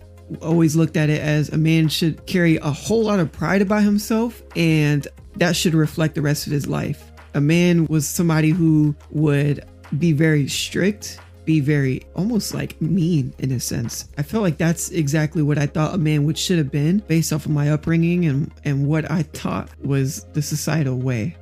always 0.42 0.75
looked 0.75 0.98
at 0.98 1.10
it 1.10 1.21
as 1.21 1.50
a 1.50 1.57
man 1.57 1.89
should 1.89 2.25
carry 2.25 2.57
a 2.57 2.71
whole 2.71 3.04
lot 3.04 3.19
of 3.19 3.31
pride 3.31 3.62
about 3.62 3.83
himself, 3.83 4.42
and 4.56 5.07
that 5.38 5.56
should 5.56 5.74
reflect 5.74 6.15
the 6.15 6.22
rest 6.22 6.48
of 6.48 6.54
his 6.54 6.68
life. 6.68 7.12
A 7.36 7.42
man 7.42 7.86
was 7.86 8.07
somebody 8.07 8.50
who 8.50 8.95
would 9.12 9.63
be 9.98 10.12
very 10.12 10.48
strict, 10.48 11.19
be 11.50 11.60
very 11.60 12.00
almost 12.16 12.54
like 12.54 12.80
mean 12.80 13.34
in 13.40 13.51
a 13.51 13.60
sense. 13.60 14.07
I 14.19 14.22
felt 14.22 14.44
like 14.44 14.60
that's 14.60 14.92
exactly 14.92 15.42
what 15.42 15.57
I 15.57 15.66
thought 15.66 15.96
a 15.96 15.98
man 15.98 16.24
would 16.25 16.38
should 16.38 16.60
have 16.60 16.69
been 16.69 17.00
based 17.07 17.34
off 17.34 17.48
of 17.48 17.51
my 17.51 17.72
upbringing 17.72 18.25
and 18.25 18.51
and 18.66 18.88
what 18.88 19.10
I 19.10 19.24
thought 19.24 19.72
was 19.84 20.25
the 20.34 20.44
societal 20.44 21.00
way. 21.00 21.36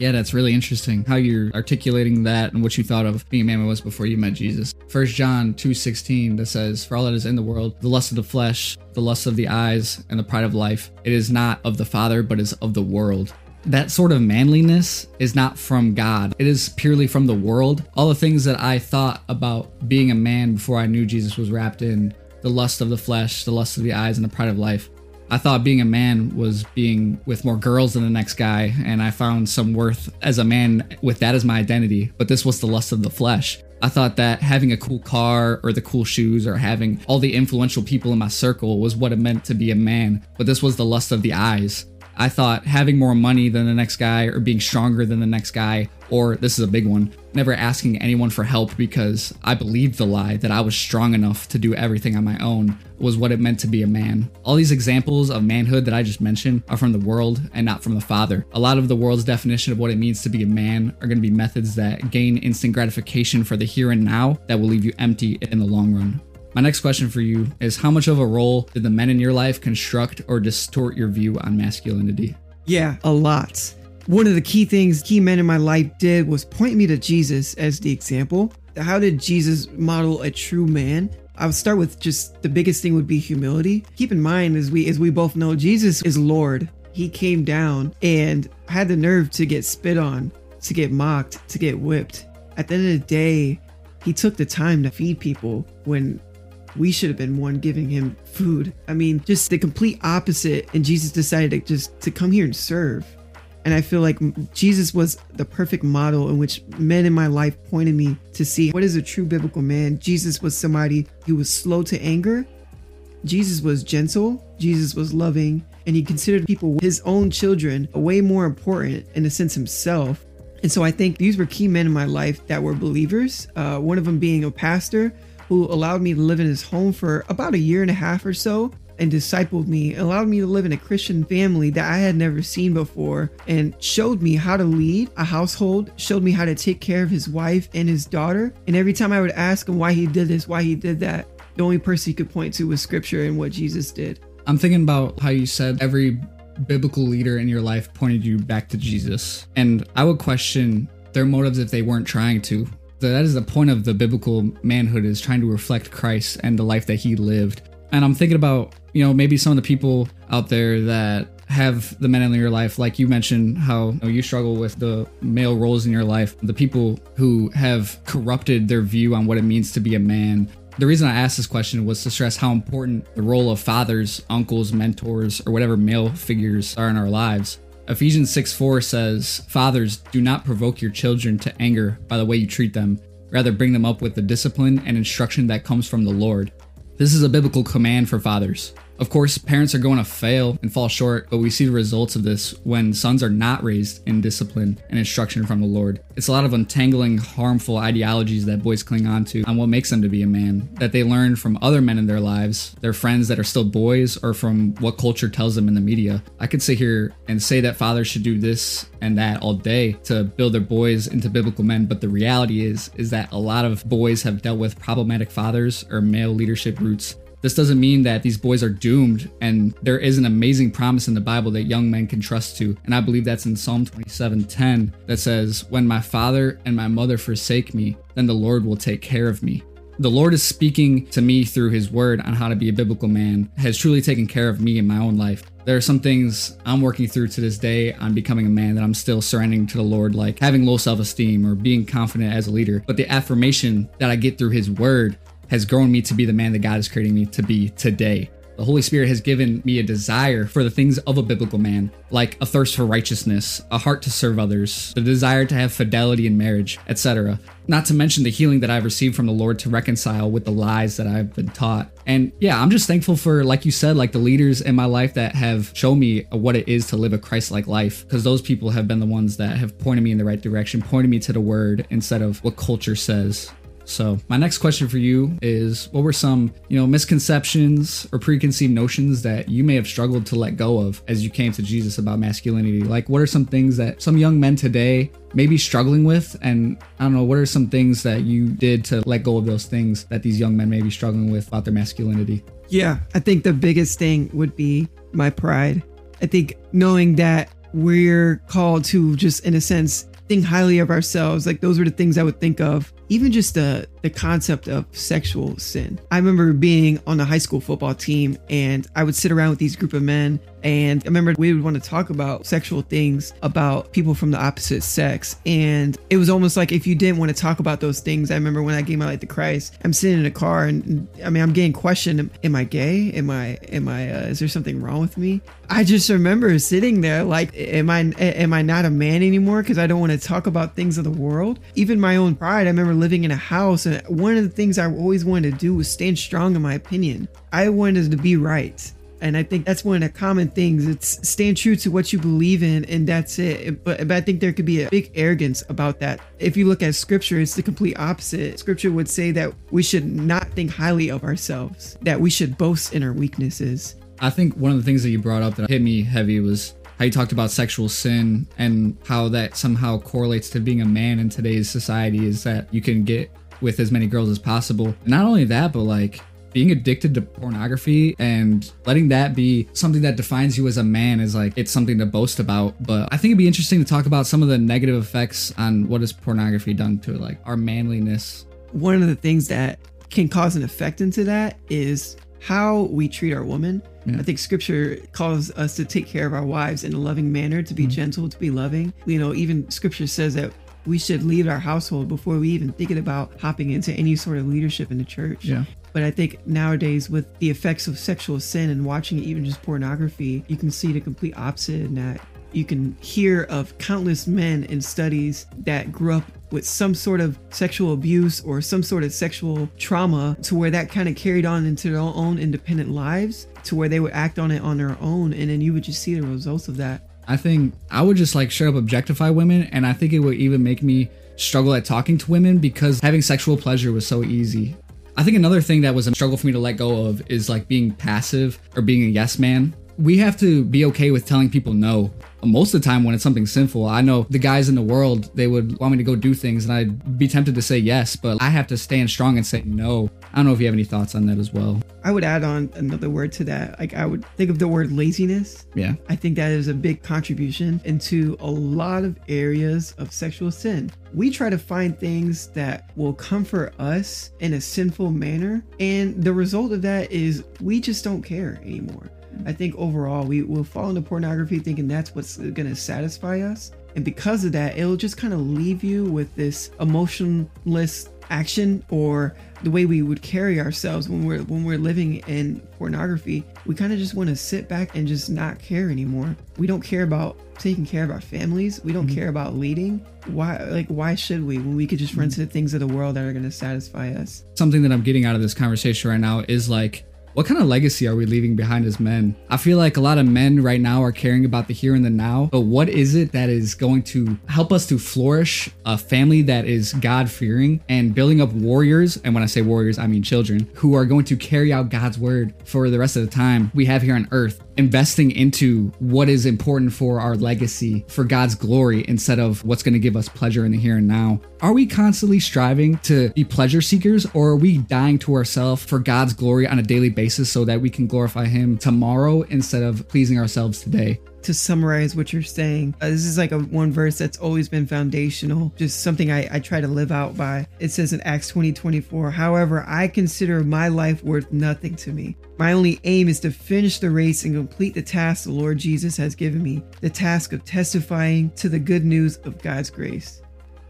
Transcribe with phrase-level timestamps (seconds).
[0.00, 3.46] Yeah, that's really interesting how you're articulating that and what you thought of being a
[3.46, 4.74] man was before you met Jesus.
[4.88, 8.16] First John 2:16 that says, "For all that is in the world, the lust of
[8.16, 11.60] the flesh, the lust of the eyes, and the pride of life, it is not
[11.64, 13.32] of the Father, but is of the world."
[13.66, 16.34] That sort of manliness is not from God.
[16.38, 17.88] It is purely from the world.
[17.94, 21.50] All the things that I thought about being a man before I knew Jesus was
[21.50, 24.48] wrapped in the lust of the flesh, the lust of the eyes, and the pride
[24.48, 24.90] of life.
[25.30, 29.00] I thought being a man was being with more girls than the next guy, and
[29.00, 32.12] I found some worth as a man with that as my identity.
[32.18, 33.62] But this was the lust of the flesh.
[33.80, 37.34] I thought that having a cool car or the cool shoes or having all the
[37.34, 40.24] influential people in my circle was what it meant to be a man.
[40.36, 41.86] But this was the lust of the eyes.
[42.16, 45.52] I thought having more money than the next guy or being stronger than the next
[45.52, 49.98] guy, or this is a big one, never asking anyone for help because I believed
[49.98, 53.32] the lie that I was strong enough to do everything on my own was what
[53.32, 54.30] it meant to be a man.
[54.44, 57.82] All these examples of manhood that I just mentioned are from the world and not
[57.82, 58.46] from the father.
[58.52, 61.06] A lot of the world's definition of what it means to be a man are
[61.06, 64.68] going to be methods that gain instant gratification for the here and now that will
[64.68, 66.20] leave you empty in the long run.
[66.54, 69.18] My next question for you is how much of a role did the men in
[69.18, 72.36] your life construct or distort your view on masculinity?
[72.66, 73.74] Yeah, a lot.
[74.06, 76.98] One of the key things key men in my life did was point me to
[76.98, 78.52] Jesus as the example.
[78.76, 81.08] How did Jesus model a true man?
[81.36, 83.86] I would start with just the biggest thing would be humility.
[83.96, 86.68] Keep in mind, as we as we both know, Jesus is Lord.
[86.92, 90.30] He came down and had the nerve to get spit on,
[90.60, 92.26] to get mocked, to get whipped.
[92.58, 93.58] At the end of the day,
[94.04, 96.20] he took the time to feed people when
[96.76, 98.72] we should have been one giving him food.
[98.88, 100.68] I mean, just the complete opposite.
[100.74, 103.06] And Jesus decided to just to come here and serve.
[103.64, 104.18] And I feel like
[104.52, 108.70] Jesus was the perfect model in which men in my life pointed me to see
[108.72, 109.98] what is a true biblical man.
[110.00, 112.44] Jesus was somebody who was slow to anger.
[113.24, 114.44] Jesus was gentle.
[114.58, 115.64] Jesus was loving.
[115.86, 120.24] And he considered people, his own children, way more important in a sense himself.
[120.62, 123.48] And so I think these were key men in my life that were believers.
[123.56, 125.12] Uh, one of them being a pastor
[125.52, 128.24] who allowed me to live in his home for about a year and a half
[128.24, 131.98] or so and discipled me, allowed me to live in a Christian family that I
[131.98, 136.46] had never seen before, and showed me how to lead a household, showed me how
[136.46, 138.54] to take care of his wife and his daughter.
[138.66, 141.28] And every time I would ask him why he did this, why he did that,
[141.56, 144.20] the only person he could point to was scripture and what Jesus did.
[144.46, 146.18] I'm thinking about how you said every
[146.66, 149.46] biblical leader in your life pointed you back to Jesus.
[149.56, 152.66] And I would question their motives if they weren't trying to.
[153.10, 156.62] That is the point of the biblical manhood is trying to reflect Christ and the
[156.62, 157.62] life that he lived.
[157.90, 161.98] And I'm thinking about, you know, maybe some of the people out there that have
[162.00, 165.06] the men in your life, like you mentioned, how you, know, you struggle with the
[165.20, 169.42] male roles in your life, the people who have corrupted their view on what it
[169.42, 170.48] means to be a man.
[170.78, 174.22] The reason I asked this question was to stress how important the role of fathers,
[174.30, 177.58] uncles, mentors, or whatever male figures are in our lives.
[177.92, 182.36] Ephesians 6 4 says, Fathers, do not provoke your children to anger by the way
[182.36, 182.98] you treat them.
[183.30, 186.52] Rather, bring them up with the discipline and instruction that comes from the Lord.
[186.96, 188.72] This is a biblical command for fathers.
[189.02, 192.14] Of course, parents are going to fail and fall short, but we see the results
[192.14, 196.00] of this when sons are not raised in discipline and instruction from the Lord.
[196.14, 199.90] It's a lot of untangling harmful ideologies that boys cling on to on what makes
[199.90, 202.92] them to be a man, that they learn from other men in their lives, their
[202.92, 206.22] friends that are still boys, or from what culture tells them in the media.
[206.38, 209.94] I could sit here and say that fathers should do this and that all day
[210.04, 213.64] to build their boys into biblical men, but the reality is is that a lot
[213.64, 218.22] of boys have dealt with problematic fathers or male leadership roots this doesn't mean that
[218.22, 221.90] these boys are doomed, and there is an amazing promise in the Bible that young
[221.90, 222.76] men can trust to.
[222.84, 227.18] And I believe that's in Psalm 27:10 that says, "When my father and my mother
[227.18, 229.62] forsake me, then the Lord will take care of me."
[229.98, 233.08] The Lord is speaking to me through his word on how to be a biblical
[233.08, 235.42] man, has truly taken care of me in my own life.
[235.64, 238.82] There are some things I'm working through to this day on becoming a man that
[238.82, 242.46] I'm still surrendering to the Lord, like having low self esteem or being confident as
[242.46, 242.82] a leader.
[242.86, 245.18] But the affirmation that I get through his word
[245.52, 248.30] has grown me to be the man that God is creating me to be today.
[248.56, 251.90] The Holy Spirit has given me a desire for the things of a biblical man,
[252.10, 256.26] like a thirst for righteousness, a heart to serve others, the desire to have fidelity
[256.26, 257.38] in marriage, etc.
[257.66, 260.52] Not to mention the healing that I've received from the Lord to reconcile with the
[260.52, 261.90] lies that I've been taught.
[262.06, 265.12] And yeah, I'm just thankful for, like you said, like the leaders in my life
[265.14, 268.40] that have shown me what it is to live a Christ like life, because those
[268.40, 271.18] people have been the ones that have pointed me in the right direction, pointed me
[271.20, 273.52] to the word instead of what culture says.
[273.92, 278.72] So, my next question for you is what were some, you know, misconceptions or preconceived
[278.72, 281.98] notions that you may have struggled to let go of as you came to Jesus
[281.98, 282.82] about masculinity?
[282.82, 286.78] Like what are some things that some young men today may be struggling with and
[286.98, 289.66] I don't know, what are some things that you did to let go of those
[289.66, 292.42] things that these young men may be struggling with about their masculinity?
[292.68, 295.82] Yeah, I think the biggest thing would be my pride.
[296.22, 301.46] I think knowing that we're called to just in a sense think highly of ourselves
[301.46, 304.84] like those were the things i would think of even just the the concept of
[304.92, 305.98] sexual sin.
[306.10, 309.58] I remember being on the high school football team and I would sit around with
[309.58, 313.32] these group of men and I remember we would want to talk about sexual things
[313.42, 315.36] about people from the opposite sex.
[315.44, 318.34] And it was almost like if you didn't want to talk about those things I
[318.34, 321.30] remember when I gave my life to Christ I'm sitting in a car and I
[321.30, 323.12] mean I'm getting questioned am I gay?
[323.12, 325.40] Am I am I uh, is there something wrong with me?
[325.70, 329.62] I just remember sitting there like am I am I not a man anymore?
[329.62, 331.60] Because I don't want to talk about things of the world.
[331.74, 334.78] Even my own pride I remember living in a house and one of the things
[334.78, 337.28] I always wanted to do was stand strong in my opinion.
[337.52, 338.92] I wanted to be right.
[339.20, 340.88] And I think that's one of the common things.
[340.88, 343.84] It's stand true to what you believe in, and that's it.
[343.84, 346.20] But, but I think there could be a big arrogance about that.
[346.40, 348.58] If you look at scripture, it's the complete opposite.
[348.58, 352.94] Scripture would say that we should not think highly of ourselves, that we should boast
[352.94, 353.94] in our weaknesses.
[354.18, 356.74] I think one of the things that you brought up that hit me heavy was
[356.98, 361.18] how you talked about sexual sin and how that somehow correlates to being a man
[361.18, 363.30] in today's society is that you can get
[363.62, 364.94] with as many girls as possible.
[365.06, 366.20] Not only that, but like
[366.52, 371.20] being addicted to pornography and letting that be something that defines you as a man
[371.20, 372.74] is like it's something to boast about.
[372.82, 375.88] But I think it'd be interesting to talk about some of the negative effects on
[375.88, 378.46] what has pornography done to like our manliness.
[378.72, 379.78] One of the things that
[380.10, 383.82] can cause an effect into that is how we treat our women.
[384.04, 384.18] Yeah.
[384.18, 387.62] I think scripture calls us to take care of our wives in a loving manner,
[387.62, 387.90] to be mm-hmm.
[387.90, 388.92] gentle, to be loving.
[389.06, 390.52] You know, even scripture says that
[390.86, 394.46] we should leave our household before we even thinking about hopping into any sort of
[394.46, 395.44] leadership in the church.
[395.44, 395.64] Yeah.
[395.92, 400.44] But I think nowadays, with the effects of sexual sin and watching even just pornography,
[400.48, 402.20] you can see the complete opposite in that
[402.52, 407.38] you can hear of countless men in studies that grew up with some sort of
[407.50, 411.64] sexual abuse or some sort of sexual trauma to where that kind of carried on
[411.64, 415.32] into their own independent lives to where they would act on it on their own
[415.32, 418.34] and then you would just see the results of that I think I would just
[418.34, 421.84] like straight up objectify women, and I think it would even make me struggle at
[421.84, 424.76] talking to women because having sexual pleasure was so easy.
[425.16, 427.48] I think another thing that was a struggle for me to let go of is
[427.48, 429.74] like being passive or being a yes man.
[429.98, 432.10] We have to be okay with telling people no.
[432.44, 435.30] Most of the time when it's something sinful i know the guys in the world
[435.36, 438.16] they would want me to go do things and i'd be tempted to say yes
[438.16, 440.10] but i have to stand strong and say no.
[440.32, 441.80] I don't know if you have any thoughts on that as well.
[442.04, 443.78] I would add on another word to that.
[443.78, 445.66] Like i would think of the word laziness.
[445.74, 445.94] Yeah.
[446.08, 450.90] I think that is a big contribution into a lot of areas of sexual sin.
[451.14, 456.32] We try to find things that will comfort us in a sinful manner and the
[456.32, 459.10] result of that is we just don't care anymore
[459.46, 463.72] I think overall we will fall into pornography thinking that's what's going to satisfy us.
[463.94, 469.36] And because of that, it'll just kind of leave you with this emotionless action or
[469.62, 473.44] the way we would carry ourselves when we're when we're living in pornography.
[473.66, 476.34] We kind of just want to sit back and just not care anymore.
[476.56, 478.82] We don't care about taking care of our families.
[478.82, 479.14] We don't mm-hmm.
[479.14, 480.04] care about leading.
[480.26, 482.40] Why like why should we when we could just run mm-hmm.
[482.40, 484.44] to the things of the world that are going to satisfy us?
[484.54, 487.66] Something that I'm getting out of this conversation right now is like what kind of
[487.66, 489.34] legacy are we leaving behind as men?
[489.48, 492.04] I feel like a lot of men right now are caring about the here and
[492.04, 495.96] the now, but what is it that is going to help us to flourish a
[495.96, 499.16] family that is God fearing and building up warriors?
[499.18, 502.18] And when I say warriors, I mean children who are going to carry out God's
[502.18, 506.28] word for the rest of the time we have here on earth investing into what
[506.28, 510.28] is important for our legacy, for God's glory, instead of what's going to give us
[510.28, 511.40] pleasure in the here and now.
[511.62, 516.00] Are we constantly striving to be pleasure seekers, or are we dying to ourselves for
[516.00, 520.08] God's glory on a daily basis so that we can glorify Him tomorrow instead of
[520.08, 521.20] pleasing ourselves today?
[521.42, 524.86] to summarize what you're saying, uh, this is like a one verse that's always been
[524.86, 527.66] foundational, just something I, I try to live out by.
[527.80, 532.36] It says in Acts 20 24, however, I consider my life worth nothing to me.
[532.58, 536.16] My only aim is to finish the race and complete the task the Lord Jesus
[536.16, 540.41] has given me the task of testifying to the good news of God's grace.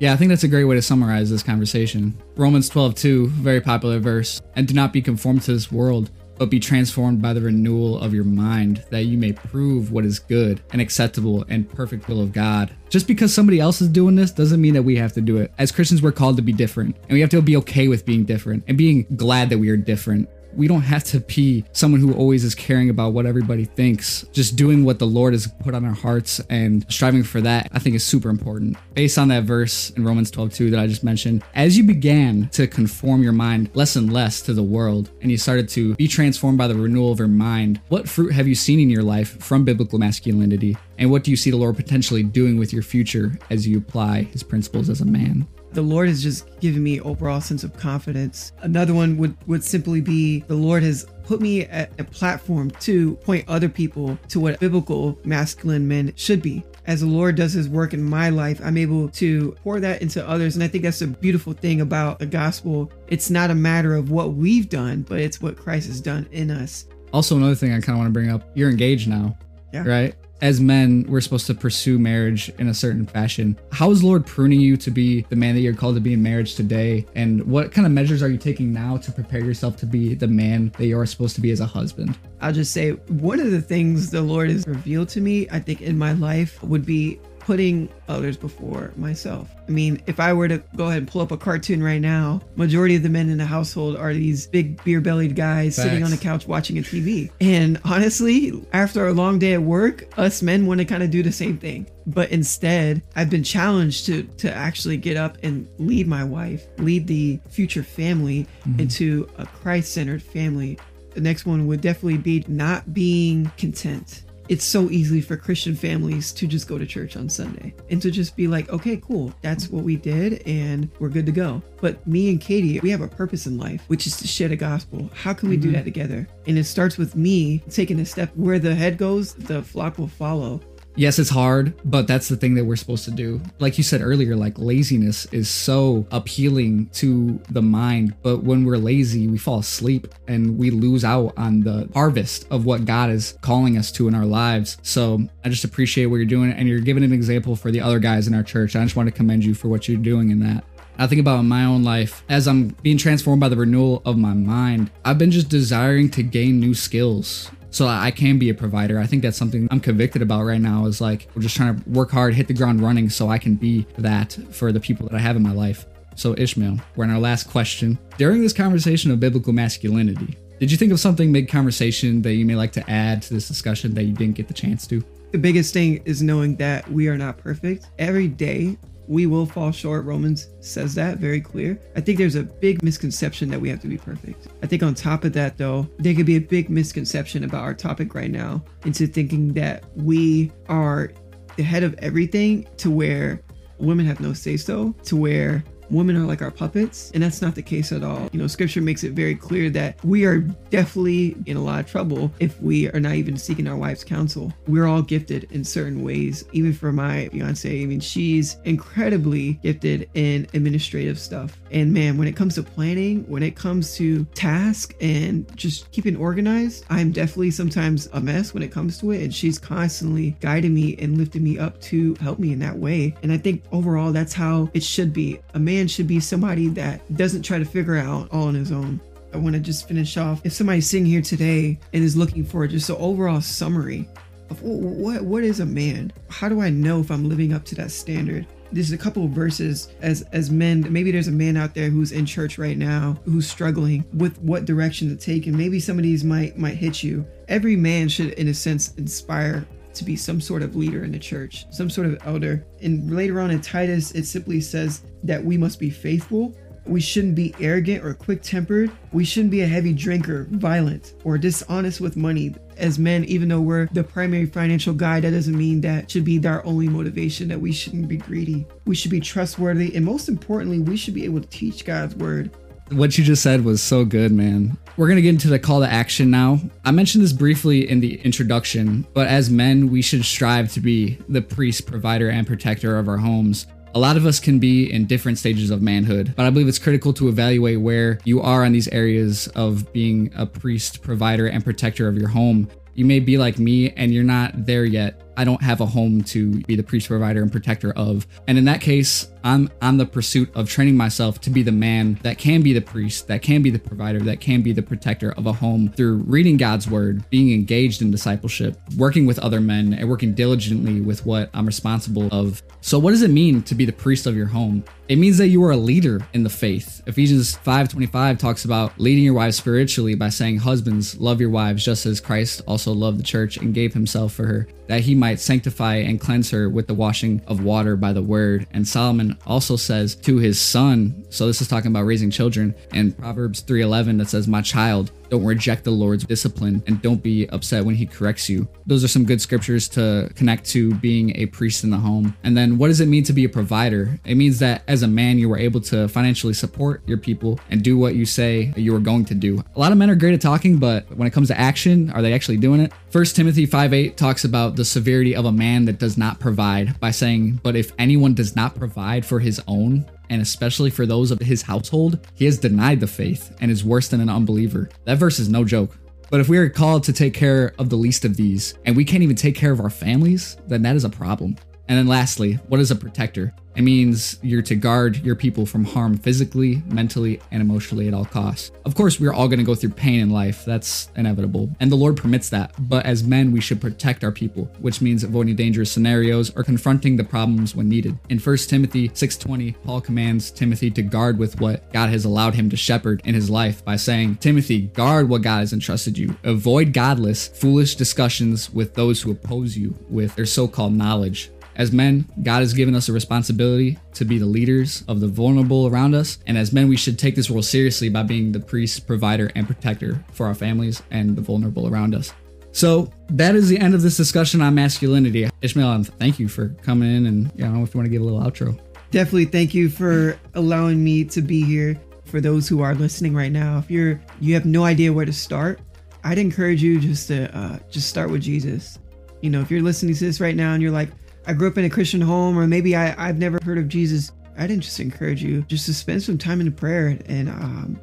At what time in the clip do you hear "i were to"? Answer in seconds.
90.20-90.62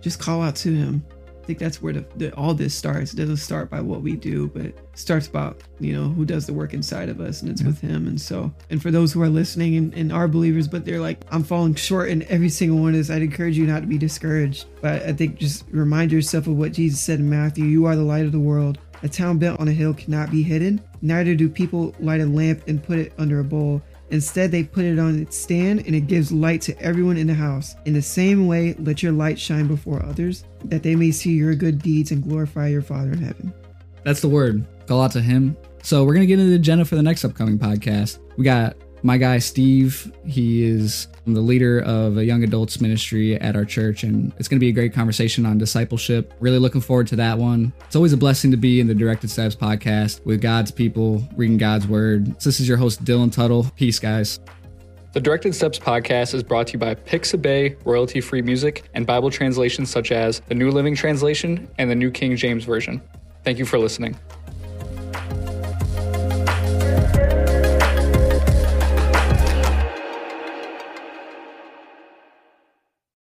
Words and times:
just 0.00 0.18
call 0.18 0.42
out 0.42 0.56
to 0.56 0.74
Him. 0.74 1.04
I 1.42 1.46
think 1.46 1.58
that's 1.58 1.82
where 1.82 1.92
the, 1.92 2.06
the, 2.16 2.34
all 2.36 2.54
this 2.54 2.74
starts. 2.74 3.12
It 3.12 3.16
doesn't 3.16 3.36
start 3.36 3.68
by 3.68 3.82
what 3.82 4.00
we 4.00 4.16
do, 4.16 4.48
but 4.48 4.62
it 4.64 4.78
starts 4.94 5.26
about 5.26 5.62
you 5.78 5.92
know 5.92 6.08
who 6.08 6.24
does 6.24 6.46
the 6.46 6.54
work 6.54 6.72
inside 6.72 7.10
of 7.10 7.20
us, 7.20 7.42
and 7.42 7.50
it's 7.50 7.60
yeah. 7.60 7.66
with 7.66 7.80
Him. 7.82 8.06
And 8.06 8.18
so, 8.18 8.50
and 8.70 8.80
for 8.80 8.90
those 8.90 9.12
who 9.12 9.20
are 9.20 9.28
listening 9.28 9.76
and, 9.76 9.92
and 9.92 10.10
are 10.10 10.26
believers, 10.26 10.66
but 10.68 10.86
they're 10.86 11.00
like, 11.02 11.20
I'm 11.30 11.44
falling 11.44 11.74
short 11.74 12.08
in 12.08 12.22
every 12.24 12.48
single 12.48 12.78
one 12.78 12.92
of 12.92 12.94
this. 12.94 13.10
I'd 13.10 13.20
encourage 13.20 13.58
you 13.58 13.66
not 13.66 13.80
to 13.80 13.86
be 13.86 13.98
discouraged, 13.98 14.64
but 14.80 15.02
I 15.02 15.12
think 15.12 15.36
just 15.36 15.66
remind 15.70 16.12
yourself 16.12 16.46
of 16.46 16.56
what 16.56 16.72
Jesus 16.72 17.02
said 17.02 17.18
in 17.20 17.28
Matthew: 17.28 17.66
"You 17.66 17.84
are 17.84 17.94
the 17.94 18.02
light 18.02 18.24
of 18.24 18.32
the 18.32 18.40
world." 18.40 18.78
A 19.02 19.08
town 19.08 19.36
built 19.36 19.60
on 19.60 19.68
a 19.68 19.72
hill 19.72 19.92
cannot 19.92 20.30
be 20.30 20.42
hidden. 20.42 20.80
Neither 21.04 21.34
do 21.34 21.50
people 21.50 21.94
light 22.00 22.22
a 22.22 22.26
lamp 22.26 22.66
and 22.66 22.82
put 22.82 22.98
it 22.98 23.12
under 23.18 23.40
a 23.40 23.44
bowl. 23.44 23.82
Instead, 24.08 24.50
they 24.50 24.64
put 24.64 24.86
it 24.86 24.98
on 24.98 25.20
its 25.20 25.36
stand 25.36 25.80
and 25.80 25.94
it 25.94 26.06
gives 26.06 26.32
light 26.32 26.62
to 26.62 26.80
everyone 26.80 27.18
in 27.18 27.26
the 27.26 27.34
house. 27.34 27.74
In 27.84 27.92
the 27.92 28.00
same 28.00 28.46
way, 28.46 28.74
let 28.78 29.02
your 29.02 29.12
light 29.12 29.38
shine 29.38 29.66
before 29.66 30.02
others, 30.02 30.44
that 30.64 30.82
they 30.82 30.96
may 30.96 31.10
see 31.10 31.32
your 31.32 31.54
good 31.54 31.82
deeds 31.82 32.10
and 32.10 32.22
glorify 32.22 32.68
your 32.68 32.80
Father 32.80 33.12
in 33.12 33.18
heaven. 33.18 33.52
That's 34.02 34.22
the 34.22 34.30
word. 34.30 34.64
Call 34.86 35.02
out 35.02 35.12
to 35.12 35.20
him. 35.20 35.58
So, 35.82 36.04
we're 36.04 36.14
going 36.14 36.22
to 36.22 36.26
get 36.26 36.38
into 36.38 36.48
the 36.48 36.56
agenda 36.56 36.86
for 36.86 36.96
the 36.96 37.02
next 37.02 37.22
upcoming 37.22 37.58
podcast. 37.58 38.18
We 38.38 38.44
got 38.44 38.74
my 39.04 39.18
guy 39.18 39.38
Steve. 39.38 40.12
He 40.26 40.64
is 40.64 41.06
the 41.26 41.40
leader 41.40 41.80
of 41.80 42.16
a 42.16 42.24
young 42.24 42.42
adults 42.42 42.80
ministry 42.80 43.38
at 43.38 43.54
our 43.54 43.64
church, 43.64 44.02
and 44.02 44.32
it's 44.38 44.48
going 44.48 44.56
to 44.56 44.60
be 44.60 44.70
a 44.70 44.72
great 44.72 44.92
conversation 44.92 45.46
on 45.46 45.58
discipleship. 45.58 46.32
Really 46.40 46.58
looking 46.58 46.80
forward 46.80 47.06
to 47.08 47.16
that 47.16 47.38
one. 47.38 47.72
It's 47.84 47.94
always 47.94 48.12
a 48.12 48.16
blessing 48.16 48.50
to 48.50 48.56
be 48.56 48.80
in 48.80 48.88
the 48.88 48.94
Directed 48.94 49.30
Steps 49.30 49.54
podcast 49.54 50.24
with 50.24 50.40
God's 50.40 50.70
people, 50.70 51.22
reading 51.36 51.58
God's 51.58 51.86
word. 51.86 52.28
So 52.42 52.48
this 52.48 52.60
is 52.60 52.66
your 52.66 52.78
host, 52.78 53.04
Dylan 53.04 53.30
Tuttle. 53.30 53.70
Peace, 53.76 53.98
guys. 53.98 54.40
The 55.12 55.20
Directed 55.20 55.54
Steps 55.54 55.78
podcast 55.78 56.34
is 56.34 56.42
brought 56.42 56.66
to 56.68 56.72
you 56.72 56.78
by 56.78 56.94
Pixabay 56.96 57.76
royalty 57.84 58.20
free 58.20 58.42
music 58.42 58.88
and 58.94 59.06
Bible 59.06 59.30
translations 59.30 59.90
such 59.90 60.10
as 60.10 60.40
the 60.48 60.54
New 60.54 60.70
Living 60.70 60.96
Translation 60.96 61.68
and 61.78 61.88
the 61.88 61.94
New 61.94 62.10
King 62.10 62.36
James 62.36 62.64
Version. 62.64 63.00
Thank 63.44 63.58
you 63.58 63.66
for 63.66 63.78
listening. 63.78 64.16